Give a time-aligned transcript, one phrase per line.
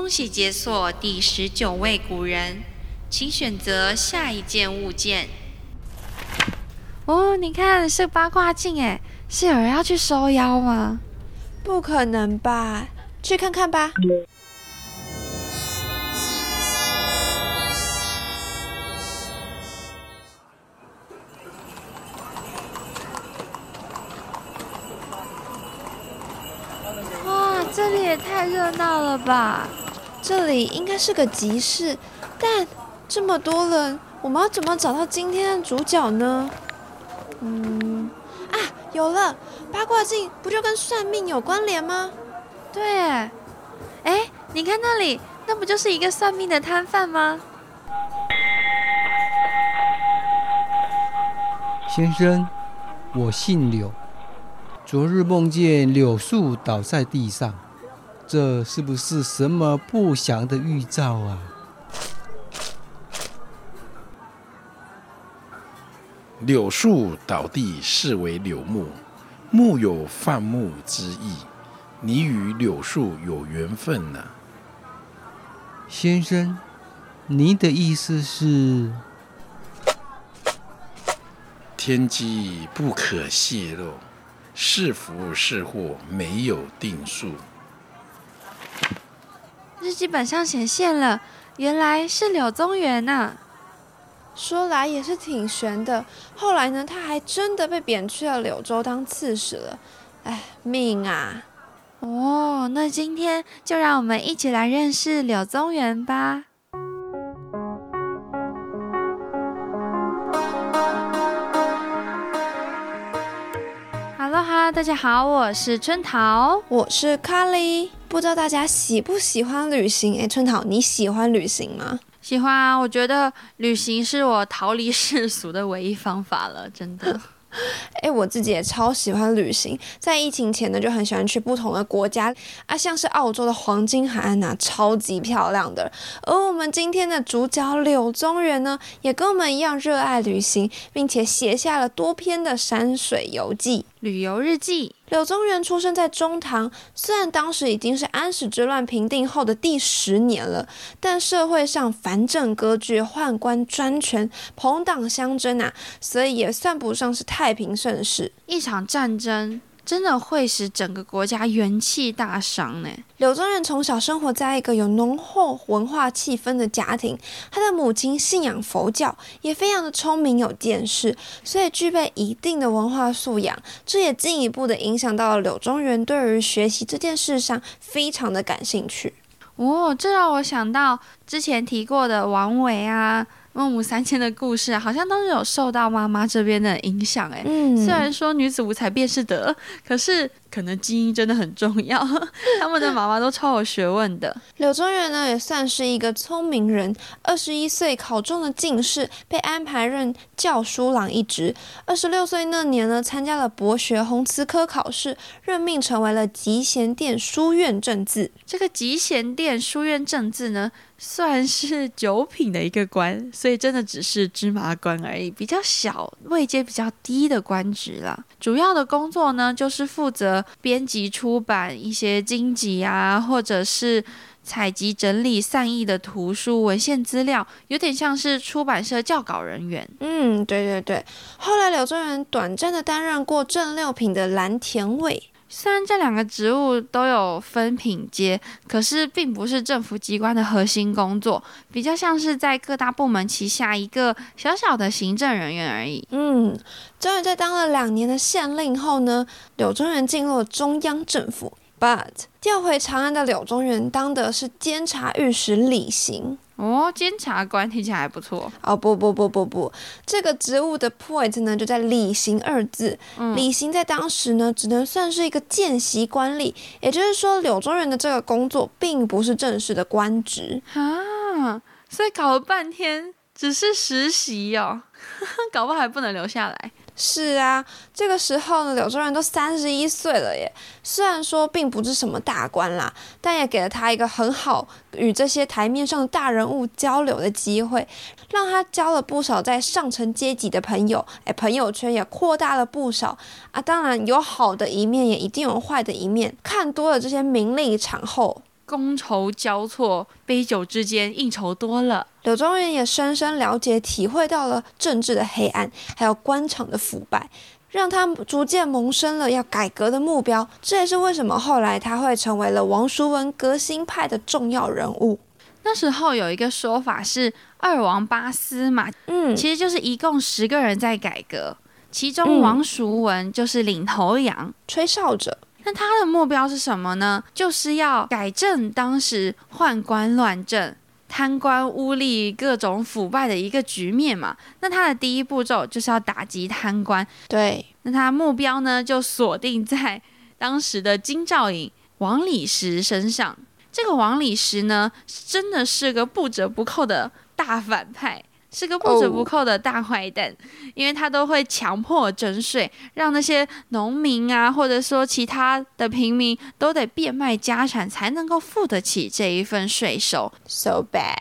[0.00, 2.62] 恭喜解锁第十九位古人，
[3.10, 5.28] 请选择下一件物件。
[7.04, 11.00] 哦，你看是八卦镜哎，是有人要去收妖吗？
[11.62, 12.86] 不可能吧，
[13.22, 13.92] 去看看吧。
[27.26, 29.68] 哇，这里也太热闹了吧！
[30.30, 31.98] 这里应该是个集市，
[32.38, 32.64] 但
[33.08, 36.48] 这么多人，我们要怎么找到今天的主角呢？
[37.40, 38.08] 嗯，
[38.52, 38.56] 啊，
[38.92, 39.34] 有了，
[39.72, 42.12] 八卦镜不就跟算命有关联吗？
[42.72, 42.80] 对，
[44.04, 47.40] 哎，你看那里，那不就是一个算命的摊贩吗？
[51.88, 52.46] 先生，
[53.16, 53.90] 我姓柳，
[54.86, 57.52] 昨日梦见柳树倒在地上，
[58.30, 61.36] 这是不是什么不祥的预兆啊？
[66.38, 68.86] 柳树倒地视为柳木，
[69.50, 71.38] 木有放牧之意，
[72.00, 74.24] 你与柳树有缘分呢。
[75.88, 76.56] 先生，
[77.26, 78.92] 您的意思是？
[81.76, 83.94] 天机不可泄露，
[84.54, 87.32] 是福是祸没有定数。
[89.80, 91.20] 日记本上显现了，
[91.56, 93.32] 原来是柳宗元呐。
[94.34, 96.04] 说来也是挺悬的，
[96.36, 99.78] 后来呢，他还真的被贬去了柳州当刺史了。
[100.24, 101.42] 哎，命啊！
[102.00, 106.44] 哦，那今天就让我们一起来认识柳宗元吧。
[114.18, 117.90] Hello，大家好，我是春桃，我是卡莉。
[118.10, 120.20] 不知道大家喜不喜欢旅行？
[120.20, 122.00] 哎，春桃，你喜欢旅行吗？
[122.20, 127.20] 喜欢啊，我觉得旅行是我逃离世俗的唯一方法了，真的。
[128.02, 132.34] 哎，我自己也超喜欢旅行，在疫情前呢，就很喜欢去不同的国家
[132.66, 135.90] 啊，像是澳洲的黄金海岸呐，超级漂亮的。
[136.22, 144.94] 而我们今天的主角柳宗元呢，也跟我们一样热爱旅行，并且写下了多篇的山水游记、旅游日记。
[145.08, 150.68] 柳宗元出生在中唐，虽然当时已经是安史之乱平定后的第十年了，
[150.98, 158.32] 但社会上藩镇割据、宦官专权、朋党相争啊，所以也算不上是太平盛世。
[158.46, 159.60] 一场战争。
[159.90, 162.88] 真的会使整个国家元气大伤呢。
[163.16, 167.18] 柳宗元从小生活在一个有浓厚文化气氛的家庭，
[167.50, 173.58] 他的母亲信仰佛教，也非常的聪明有见识，所以具备一定的文化素养。
[173.84, 179.14] 这也进一步的影响到了柳宗元对于学习这件事上非常的感兴趣。
[179.56, 183.26] 哦，这让我想到之前提过的王维啊。
[183.52, 187.42] 孟母三迁的故事好像都是有受到妈妈这边的影响哎，
[187.76, 189.54] 虽然说女子无才便是德，
[189.86, 190.30] 可是。
[190.50, 191.98] 可能基因真的很重要，
[192.60, 194.36] 他们的妈妈都超有学问的。
[194.56, 196.94] 柳宗元呢，也算是一个聪明人。
[197.22, 201.54] 二十一岁考中了进士，被安排任教书郎一职。
[201.84, 208.30] 二十六岁那年呢，参加了博学鸿词科考试，任命成为了集贤殿书院正字。
[208.44, 218.24] 这个集贤殿书院正字呢，算是九品的一个官，所以真的只是芝麻官而已，比较小，位阶比较低的官职啦。
[218.40, 220.39] 主要的工作呢，就是负责。
[220.60, 224.04] 编辑出版一些经籍啊，或者是
[224.42, 229.88] 采集整理散佚的图书文献资料，有点像是出版社教稿人员。
[230.00, 231.04] 嗯，对对对。
[231.36, 235.22] 后来柳宗元短暂的担任过正六品的蓝田尉。
[235.52, 246.06] 虽然这两个职务都有分品阶，可是并不是政府机关的核心工作，比较像是在各大部门旗下一个小小的行政人员而已。
[246.10, 246.56] 嗯，
[247.00, 251.52] 终于在当了两年的县令后呢，柳宗元进入了中央政府。
[251.80, 256.38] But 调回长安的柳宗元当的是监察御史李行。
[256.60, 258.76] 哦，监察官听起来还不错哦。
[258.76, 259.72] 不不不不不，
[260.04, 262.98] 这个职务的 point 呢就在“礼行”二字。
[263.34, 271.62] 礼行在当时呢，只能算是一个见习官吏，也就是说，柳宗元的这个工作并不是正式的官职啊。
[271.88, 274.82] 所以搞了半天，只是实习哦，
[275.50, 276.70] 搞不好还不能留下来。
[277.02, 277.64] 是啊，
[277.94, 280.52] 这个时候呢，柳州人都三十一岁了耶。
[280.82, 282.92] 虽然说并不是什么大官啦，
[283.22, 287.88] 但也给了他一个很好与这些台面上的大人物交流的机会，
[288.30, 291.06] 让他交了不少在上层阶级的朋友。
[291.24, 293.16] 哎，朋友圈也扩大了不少
[293.52, 293.62] 啊。
[293.62, 296.36] 当然有好的一面，也一定有坏的一面。
[296.42, 298.42] 看多了这些名利场后。
[298.70, 302.06] 觥筹交错，杯酒之间应酬多了。
[302.22, 307.28] 柳宗元也深深了解、体会到了政治的黑暗，还有官场的腐败，
[307.70, 310.48] 让他逐渐萌生了要改革的目标。
[310.62, 315.18] 这也是为什么后来他会成为了王叔文革新派的重要人物。
[315.62, 321.56] 那时候有一个说法是二王八司嘛，嗯，其实就是一共十个人在改革，
[321.90, 324.54] 其中王叔文就是领头羊。
[324.68, 325.36] 吹哨者。
[325.70, 327.22] 那他的目标是什么呢？
[327.32, 330.74] 就是要改正当时宦官乱政、
[331.08, 334.36] 贪官污吏、各种腐败的一个局面嘛。
[334.58, 337.06] 那他的第一步骤就是要打击贪官。
[337.28, 340.02] 对，那他目标呢，就锁定在
[340.38, 343.36] 当时的金兆尹王理石身上。
[343.70, 348.20] 这个王理石呢，真的是个不折不扣的大反派，
[348.52, 350.34] 是个不折不扣的大坏蛋，
[350.74, 360.32] 因为他都会强迫征税，让那些农民啊，或者说其他的平民都得变卖家产才能够付得起这一份税收。
[360.46, 361.16] so bad。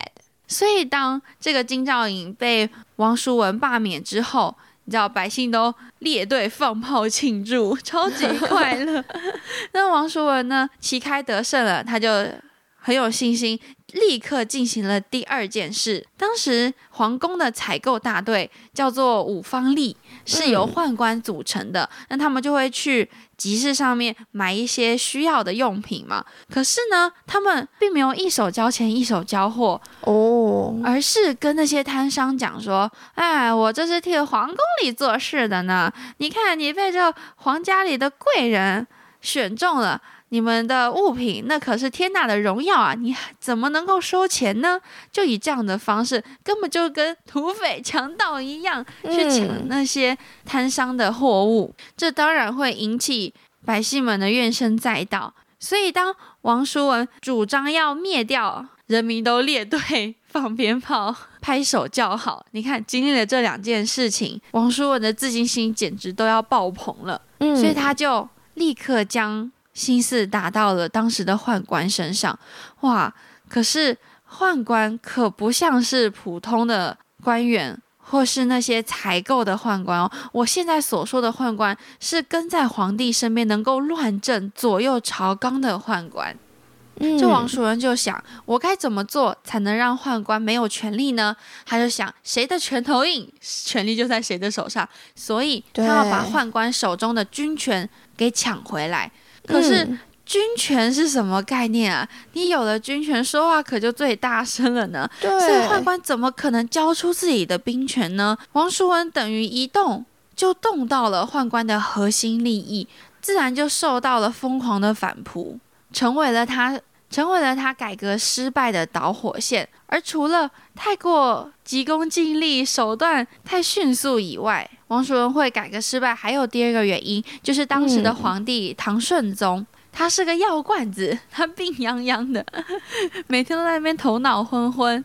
[0.47, 4.55] 所以，当这个金兆颖被王叔文罢免之后，
[4.85, 9.05] 你知道百姓都列队放炮庆祝，超级快乐。
[9.73, 12.09] 那王叔文呢，旗开得胜了，他就
[12.79, 13.59] 很有信心，
[13.93, 16.05] 立刻进行了第二件事。
[16.17, 19.95] 当时皇宫的采购大队叫做五方吏，
[20.25, 26.23] 是由宦官组成的，那他们就会去集市上面买一些需要的用品嘛。
[26.51, 35.91] 可是呢，他们并没有一手交钱一手交货，哦，而是跟那些摊商讲说：“哎，我这是替皇宫里做事的呢。
[36.17, 38.85] 你看，你被这皇家里的贵人
[39.21, 42.93] 选中了，你们的物品那可是天大的荣耀啊！
[42.93, 44.79] 你怎么能够收钱呢？
[45.11, 51.73] 就以这样的方式，根本就跟土匪强盗一样，去抢嗯那些摊商的货物。
[51.97, 53.33] 这当然会引起
[53.65, 55.33] 百姓们的怨声载道。
[55.59, 62.45] 所以，当王叔文主张要灭掉，人民都列队放鞭炮、拍手叫好。
[62.51, 67.21] 你看，经历了这两件事情，王叔文的自信心简直都要爆棚了。
[67.39, 72.37] 嗯所以他就立刻将心思打到了当时的宦官身上。
[72.81, 73.13] 哇！
[73.47, 73.97] 可是
[74.29, 77.81] 宦官可不像是普通的官员。
[78.11, 86.35] 或是那些采购的宦官哦，我现在所说的宦官是跟在皇帝身边能够乱政、左右朝纲的宦官。
[87.19, 91.35] 这王叔文就想，我该怎么做才能让宦官没有权利呢？
[91.67, 97.87] 他就想，谁的拳头硬，权力就在谁的手上，所以他要把宦官手中的军权
[98.17, 99.11] 给抢回来。
[99.47, 102.07] 可是嗯军权是什么概念啊？
[102.33, 105.09] 你有了军权，说话可就最大声了呢。
[105.19, 108.37] 对，所以宦官怎么可能交出自己的兵权呢？
[108.51, 110.05] 王叔文等于一动
[110.35, 112.87] 就动到了宦官的核心利益，
[113.19, 115.57] 自然就受到了疯狂的反扑，
[115.91, 119.67] 成为了他成为了他改革失败的导火线。
[119.87, 129.65] 而除了太过急功近利、手段太迅速以外，王叔文会改革失败还有第二个原因，就是当时的嗯皇帝唐顺宗。
[129.91, 132.45] 他是个药罐子， 他病殃殃的，
[133.27, 135.03] 每天都在那边头脑昏昏。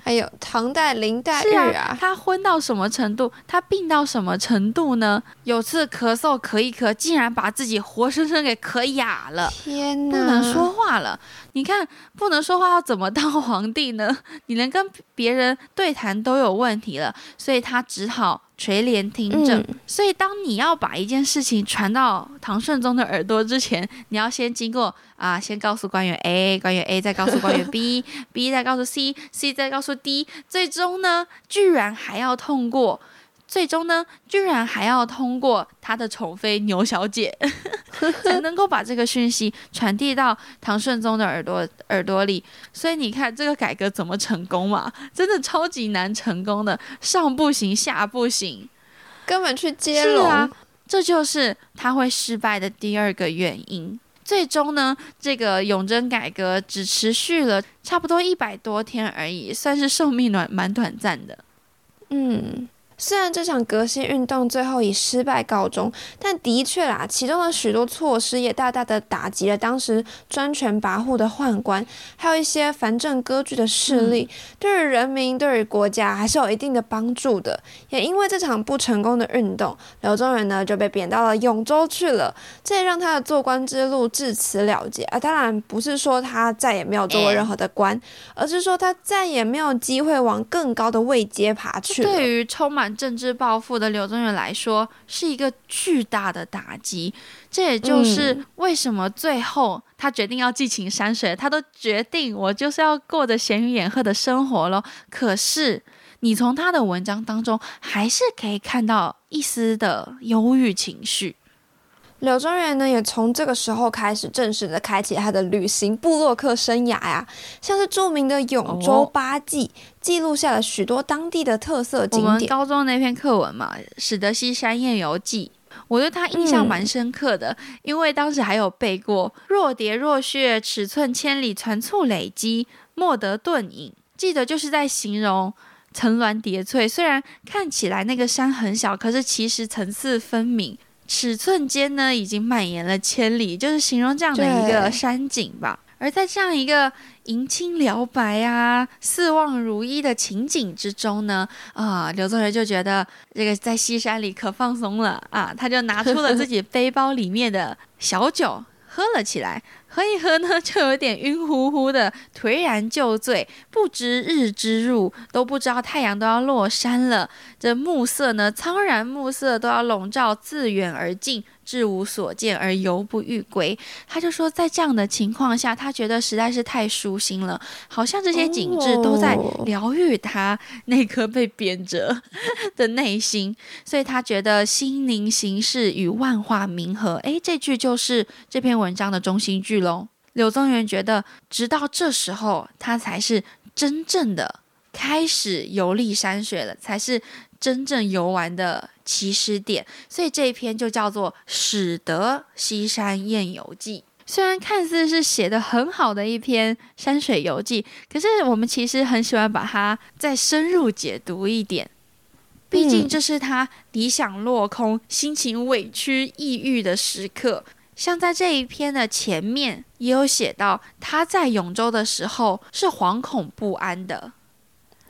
[0.00, 3.30] 还有唐代林黛是玉啊，他昏到什么程度？
[3.46, 5.22] 他病到什么程度呢？
[5.44, 9.50] 有次咳嗽咳一咳，竟然把自己活生生给咳哑了。
[9.50, 11.18] 天哪，不能说话了，
[11.52, 11.86] 你看
[12.16, 14.16] 不能说话要怎么当皇帝呢？
[14.46, 19.60] 你连跟别人对谈都有问题了，所以他只好垂帘听政。
[19.60, 33.00] 嗯所以当你要把一件事情传到唐顺宗的耳朵之前， 你要先经过啊，先告诉官员 A，官员 A 再告诉官员 B，B 再告诉 C，C 再告诉 D，最终呢，居然还要通过。
[33.48, 37.34] 最终呢，居然还要通过他的宠妃牛小姐，
[38.22, 42.44] 才能够把这个讯息传递到唐顺宗的耳朵耳朵里。
[42.74, 44.92] 所以你看，这个改革怎么成功嘛？
[45.14, 48.68] 真的超级难成功的，上不行，下不行。
[49.24, 50.50] 根本去接龙，是啊，
[50.86, 53.98] 这就是他会失败的第二个原因。
[54.22, 61.38] 最终呢，这个永贞改革只持续了差不多一百多天而已，算是寿命短蛮短暂的。
[62.10, 62.68] 嗯。
[62.98, 71.86] 虽然这场革新运动最后以失败告终，但的确啦，其中的许多措施也大大的打击了当时专权跋扈的宦官，
[72.16, 74.28] 还有一些藩镇割据的势力，
[74.58, 77.60] 对于人民、对于国家还是有一定的帮助的。
[77.90, 85.20] 也因为这场不成功的运动，柳宗元呢就被贬到了永州去了，这也让他的做官之路至此了结啊。
[85.20, 87.98] 当然不是说他再也没有做过任何的官，
[88.34, 92.10] 而是说他再也没有机会往更高的位阶爬去了。
[92.10, 97.12] 对于充满满政治抱负的刘宗元来说，是一个巨大的打击。
[97.50, 104.82] 这也就是为什么最后他决定要寄情山水，他都决定我就是要过着闲云野鹤的生活了。
[105.10, 105.82] 可是
[106.20, 111.36] 你从他的文章当中，还是可以看到一丝的忧郁情绪。
[112.20, 117.24] 柳宗元呢，也从这个时候开始正式的开启他的旅行布洛克生涯呀，
[117.60, 119.70] 像是著名的永州八记，
[120.00, 122.24] 记录下了许多当地的特色景点。
[122.24, 125.52] 我们高中那篇课文嘛，《始得西山宴游记》，
[125.86, 135.54] 我对他印象蛮深刻的，因为当时还有背过“若蝶若血，尺寸千里，船簇累积，莫得顿影”，记得就是在形容
[135.92, 140.76] 层峦叠翠，虽然看起来那个山很小，可是其实层次分明。
[141.08, 145.76] 尺寸间呢，已经蔓延了千里，就是形容这样的一个山景吧。
[146.00, 146.92] 而在这样一个
[147.24, 159.60] 银青辽白啊、四望如一的情景之中呢，啊，刘作人就觉得这个在西山里可放松了啊，他就拿出了自己背包里面的小酒，喝了起来。
[159.98, 167.28] 喝一喝呢，就有点晕乎乎的，颓然就醉，不知日之入，都不知道太阳都要落山了。
[167.58, 171.42] 这暮色呢，苍然暮色都要笼罩，自远而近。
[171.68, 182.18] 至无所见而犹不欲归，他就说，在这样的情况下，他觉得实在是太舒心了，好像这些景致都在疗愈他那颗被贬谪
[182.74, 187.16] 的内心，所以他觉得心灵形式与万化冥合。
[187.16, 190.08] 诶，这句就是这篇文章的中心句喽。
[190.32, 193.44] 柳宗元觉得，直到这时候，他才是
[193.74, 194.60] 真正的
[194.90, 197.20] 开始游历山水了，才是。
[197.60, 204.00] 真正游玩的起始点，所以这一篇就叫做《始得西山宴游记》。
[204.26, 211.90] 虽然看似是写的很好的一篇山水游记，可是我们其实很喜欢把它再深入解读一点。
[212.68, 217.64] 毕竟这是他理想落空、心情委屈、抑郁的时刻。
[217.96, 224.32] 像在这一篇的前面也有写到，他在永州的时候是惶恐不安的。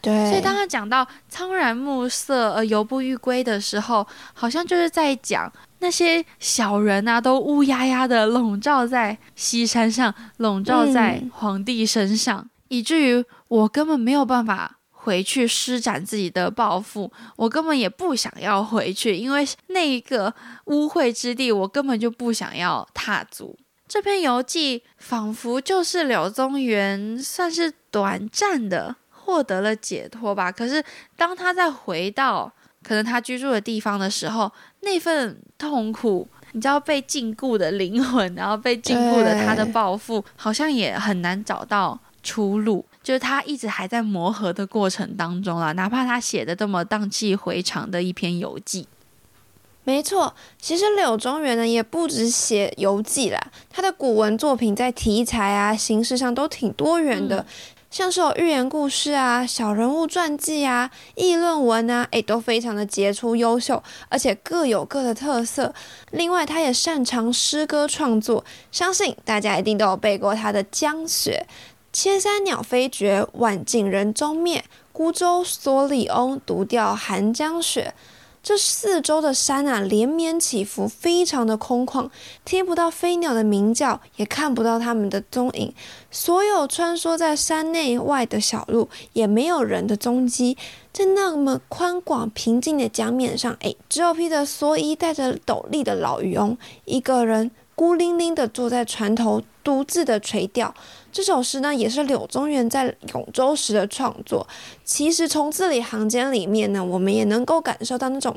[0.09, 20.35] 对，所以当他讲到苍然暮色而犹不欲归的时候，好像就是在讲那些小人啊，都乌压压的笼罩在西山上，笼罩在皇帝身上，以至于我根本没有办法回去施展自己的抱负，我根本也不想要回去，因为那一个
[20.67, 23.57] 污秽之地，我根本就不想要踏足。
[23.87, 28.97] 这篇游记仿佛就是柳宗元算是短暂的。
[29.29, 30.51] 获得了解脱吧。
[30.51, 30.83] 可是
[31.15, 32.51] 当他再回到
[32.83, 42.83] 可能他居住的地方的时候，那份痛苦，你知道被禁锢的灵魂，然后被禁锢的他的抱负，好像也很难找到出路。
[43.03, 48.89] 就是他一直还在磨合的过程当中啊，哪怕他写的这么荡气回肠的一篇游记。
[49.85, 57.45] 没错，其实柳宗元呢也不止写游记啦，他的古文作品在题材啊、形式上都挺多元的。
[57.91, 65.75] 像是有寓言故事啊、小人物传记啊、议论文啊，诶，都非常的杰出优秀，而且各有各的特色。
[66.11, 71.47] 另外，他也擅长诗歌创作，相信大家一定都有背过他的《江雪》
[71.91, 74.63] ：“千山鸟飞绝，万径人踪灭。
[74.93, 77.95] 孤舟蓑笠翁，独钓寒江雪。”
[78.43, 82.09] 这四周的山啊，连绵起伏，非常的空旷，
[82.45, 85.75] 听不到飞鸟的鸣叫，也看不到它们的踪影。
[86.11, 90.57] 所有穿梭在山内外的小路，也没有人的踪迹。
[90.93, 100.75] 在那么宽广平静的江面上，哎，只有披着蓑衣、戴着斗笠的老渔翁，一个人孤零零地坐在船头，独自的垂钓。
[101.13, 104.47] 这首诗呢，也是柳宗元在永州时的创作。
[104.89, 108.35] 其实从字里行间里面呢，我们也能够感受到那种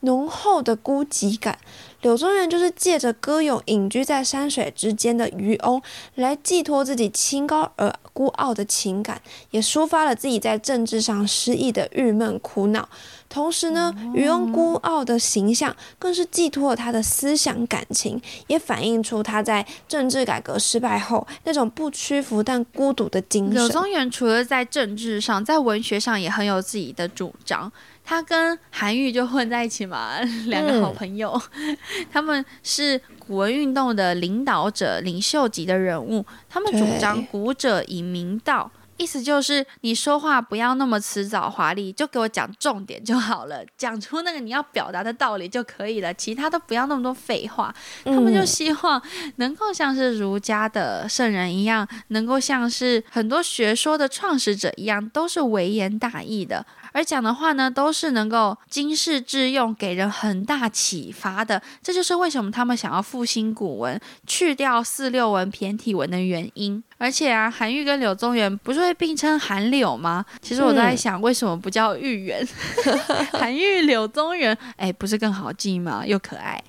[0.00, 1.58] 浓厚的孤寂感。
[2.00, 5.82] 柳宗元就是借着歌咏隐居在山水之间的渔翁，
[6.14, 12.88] 来寄托自己清高而孤傲的情感，也抒发了自己在政治上失意的郁闷苦恼。
[13.28, 23.54] 同时呢，渔翁孤傲的形象更是寄托了他的思想感情，也反映出他在政治改革失败后那种不屈服但孤独的精神。
[23.54, 27.70] 柳宗元除了在政治上，在文学上也很有自己的主张。
[28.04, 31.40] 他跟韩愈就混在一起嘛，两个好朋友，
[32.10, 38.70] 他们是古文运动的领导者、领袖级的人物，他们主张古者以明道。
[39.00, 47.74] 意思就是，你说话不要那么辞藻华丽，就给我讲重点就好了，讲出那个你要表达的道理就可以了，其他都不要那么多废话。
[48.04, 49.00] 他们就希望
[49.36, 56.66] 能够像是儒家的圣人一样，能够像是很多学说的创始者一样，都是微言大义的。
[56.92, 61.60] 而讲的话呢，都是能够经世致用，给人很大启发的。
[61.82, 66.82] 这就是为什么他们想要复兴古文，去掉四六文、骈体文的原因。
[66.98, 70.24] 而且啊，韩愈跟柳宗元不是会并称韩柳吗？
[70.42, 72.46] 其实我都在想，为什么不叫玉园？
[73.32, 76.04] 韩愈、柳宗元，哎，不是更好记吗？
[76.06, 76.62] 又可爱。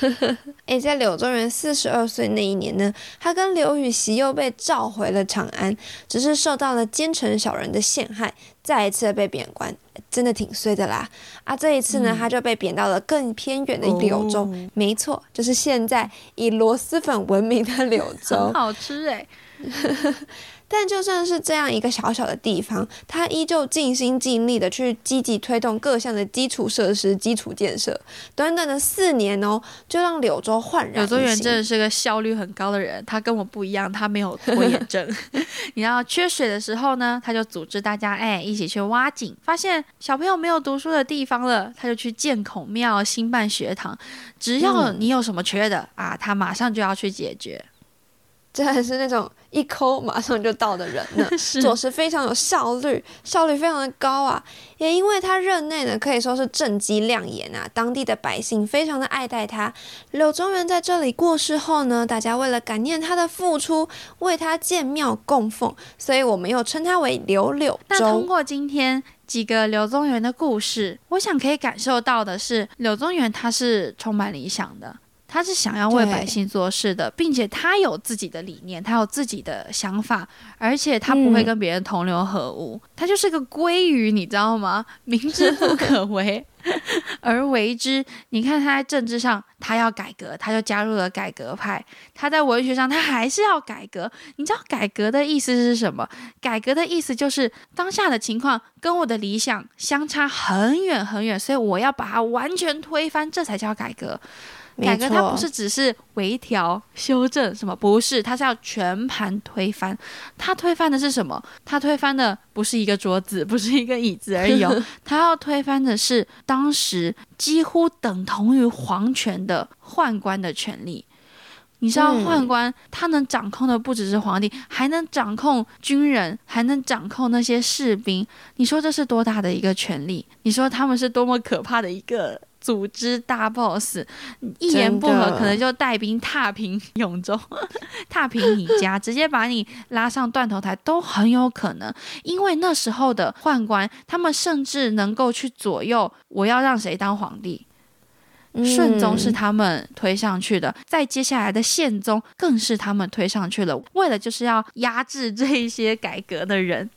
[0.66, 5.76] 哎，在柳宗元四十二岁那一年呢，他跟刘禹锡又被召回了长安，
[6.08, 9.74] 只是受到了奸臣小人的陷害，再一次被贬官，
[10.10, 11.08] 真的挺衰的啦。
[11.44, 19.26] 啊，这一次呢，他就被贬到了更偏远的柳州，没错，就是现在以螺蛳粉闻名的柳州，好吃哎。
[20.68, 27.98] 但就算是这样一个小小的地方，他依旧尽心尽力的去积极推动各项的基础设施、基础建设。
[28.34, 30.94] 短短的四年哦，就让柳州焕然。
[30.94, 35.08] 柳宗元真的是个效率很高的人，他跟我不一样，他没有拖延症。
[35.74, 43.96] 你要缺水的时候呢，他就组织大家哎一起去挖井，发现小朋友没有读书的地方了，他就去建孔庙、兴办学堂。
[44.40, 47.64] 只要你有什么缺的啊，他马上就要去解决。
[48.56, 51.28] 真的是那种一抠马上就到的人呢，
[51.60, 54.42] 做事非常有效率，效率非常的高啊。
[54.78, 59.70] 也因为他任内呢，可以说是政绩亮眼啊，当地的百姓非常的爱戴他。
[60.12, 63.86] 柳宗元在这里过世后呢，大家为了感念他的付出，
[64.20, 67.80] 为他建庙供奉，所以我们又称他为柳柳州。
[67.88, 74.96] 那通过今天几个柳宗元的故事，我想可以感受到的是，柳宗元他是充满理想的。
[75.36, 80.26] 他是想要为百姓做事的，并且他有自己的理念，他有自己的想法，
[80.56, 84.86] 而且他不会跟别人同流合污，他就是个鲑鱼，你知道吗？
[85.04, 86.42] 明知不 可为
[87.20, 88.02] 而为之。
[88.30, 91.82] 你看他在政治上，他要改革，他就加入了改革派；
[92.14, 94.10] 他在文学上，他还是要改革。
[94.36, 96.08] 你知道改革的意思是什么？
[96.40, 104.18] 改革的意思就是当下的情况跟我的理想相差很远很远，所以我要把它完全推翻，这才叫改革。
[104.84, 109.96] 改革它不是只是微调、修正什么，不是，它是要全盘推翻。
[110.36, 111.42] 它推翻的是什么？
[111.64, 121.04] 它推翻的不是一个桌子，不是一个椅子而已哦， 它要推翻的是当时几乎等同于皇权的宦官的权利。
[121.80, 128.26] 你知道宦官他能掌控的不只是皇帝，还能掌控军人，还能掌控那些士兵。
[128.56, 130.24] 你说这是多大的一个权力？
[130.42, 132.40] 你说他们是多么可怕的一个？
[132.58, 133.98] 组织大 boss，
[134.58, 137.38] 一言不合可能就带兵踏平永州，
[138.08, 141.92] 踏平你家，直接把你拉上断头台都很有可能。
[142.24, 147.65] 因为那时候的宦官，他们甚至能够去左右我要让谁当皇帝。
[148.64, 156.88] 顺宗是他们推上去的，在接下来的宪宗更是他们推上去了，为了就是要压制这一些改革的人。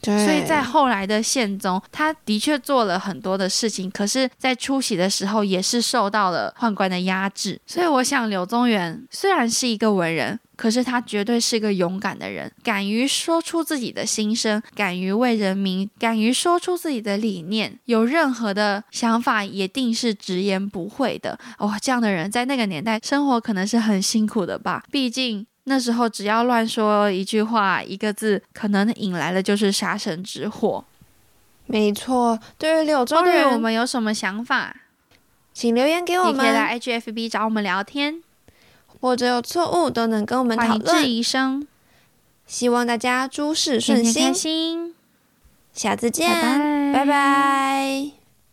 [0.00, 7.60] 所以在后来的宪宗，他的确做了很多的事情，可是，在出席的时候也是受到了宦官的压制。
[7.66, 21.38] 所以，我想柳宗元虽然是一个文人，可是他绝对是一个勇敢的人，敢于说出自己的心声，敢于为人民，敢于说出自己的理念，有任何的想法，也定是直言不讳的。
[21.60, 24.82] 哇，这样的人在那个年代生活可能是很辛苦的吧？
[24.90, 25.46] 毕竟。
[25.70, 30.82] 那时候只要乱说一句话、一个字，可能引来的就是杀身之祸。
[31.66, 34.74] 没错，对于柳宗元，我们有什么想法？
[35.52, 36.36] 请留言给我们。
[36.36, 38.22] 你可以来 HFB 找我们聊天，
[39.00, 41.02] 或者有错误都能跟我们讨论。
[41.02, 41.66] 质疑声。
[42.46, 44.94] 希望大家诸事顺心，开心。
[45.74, 46.28] 下次见，
[46.92, 48.17] 拜拜。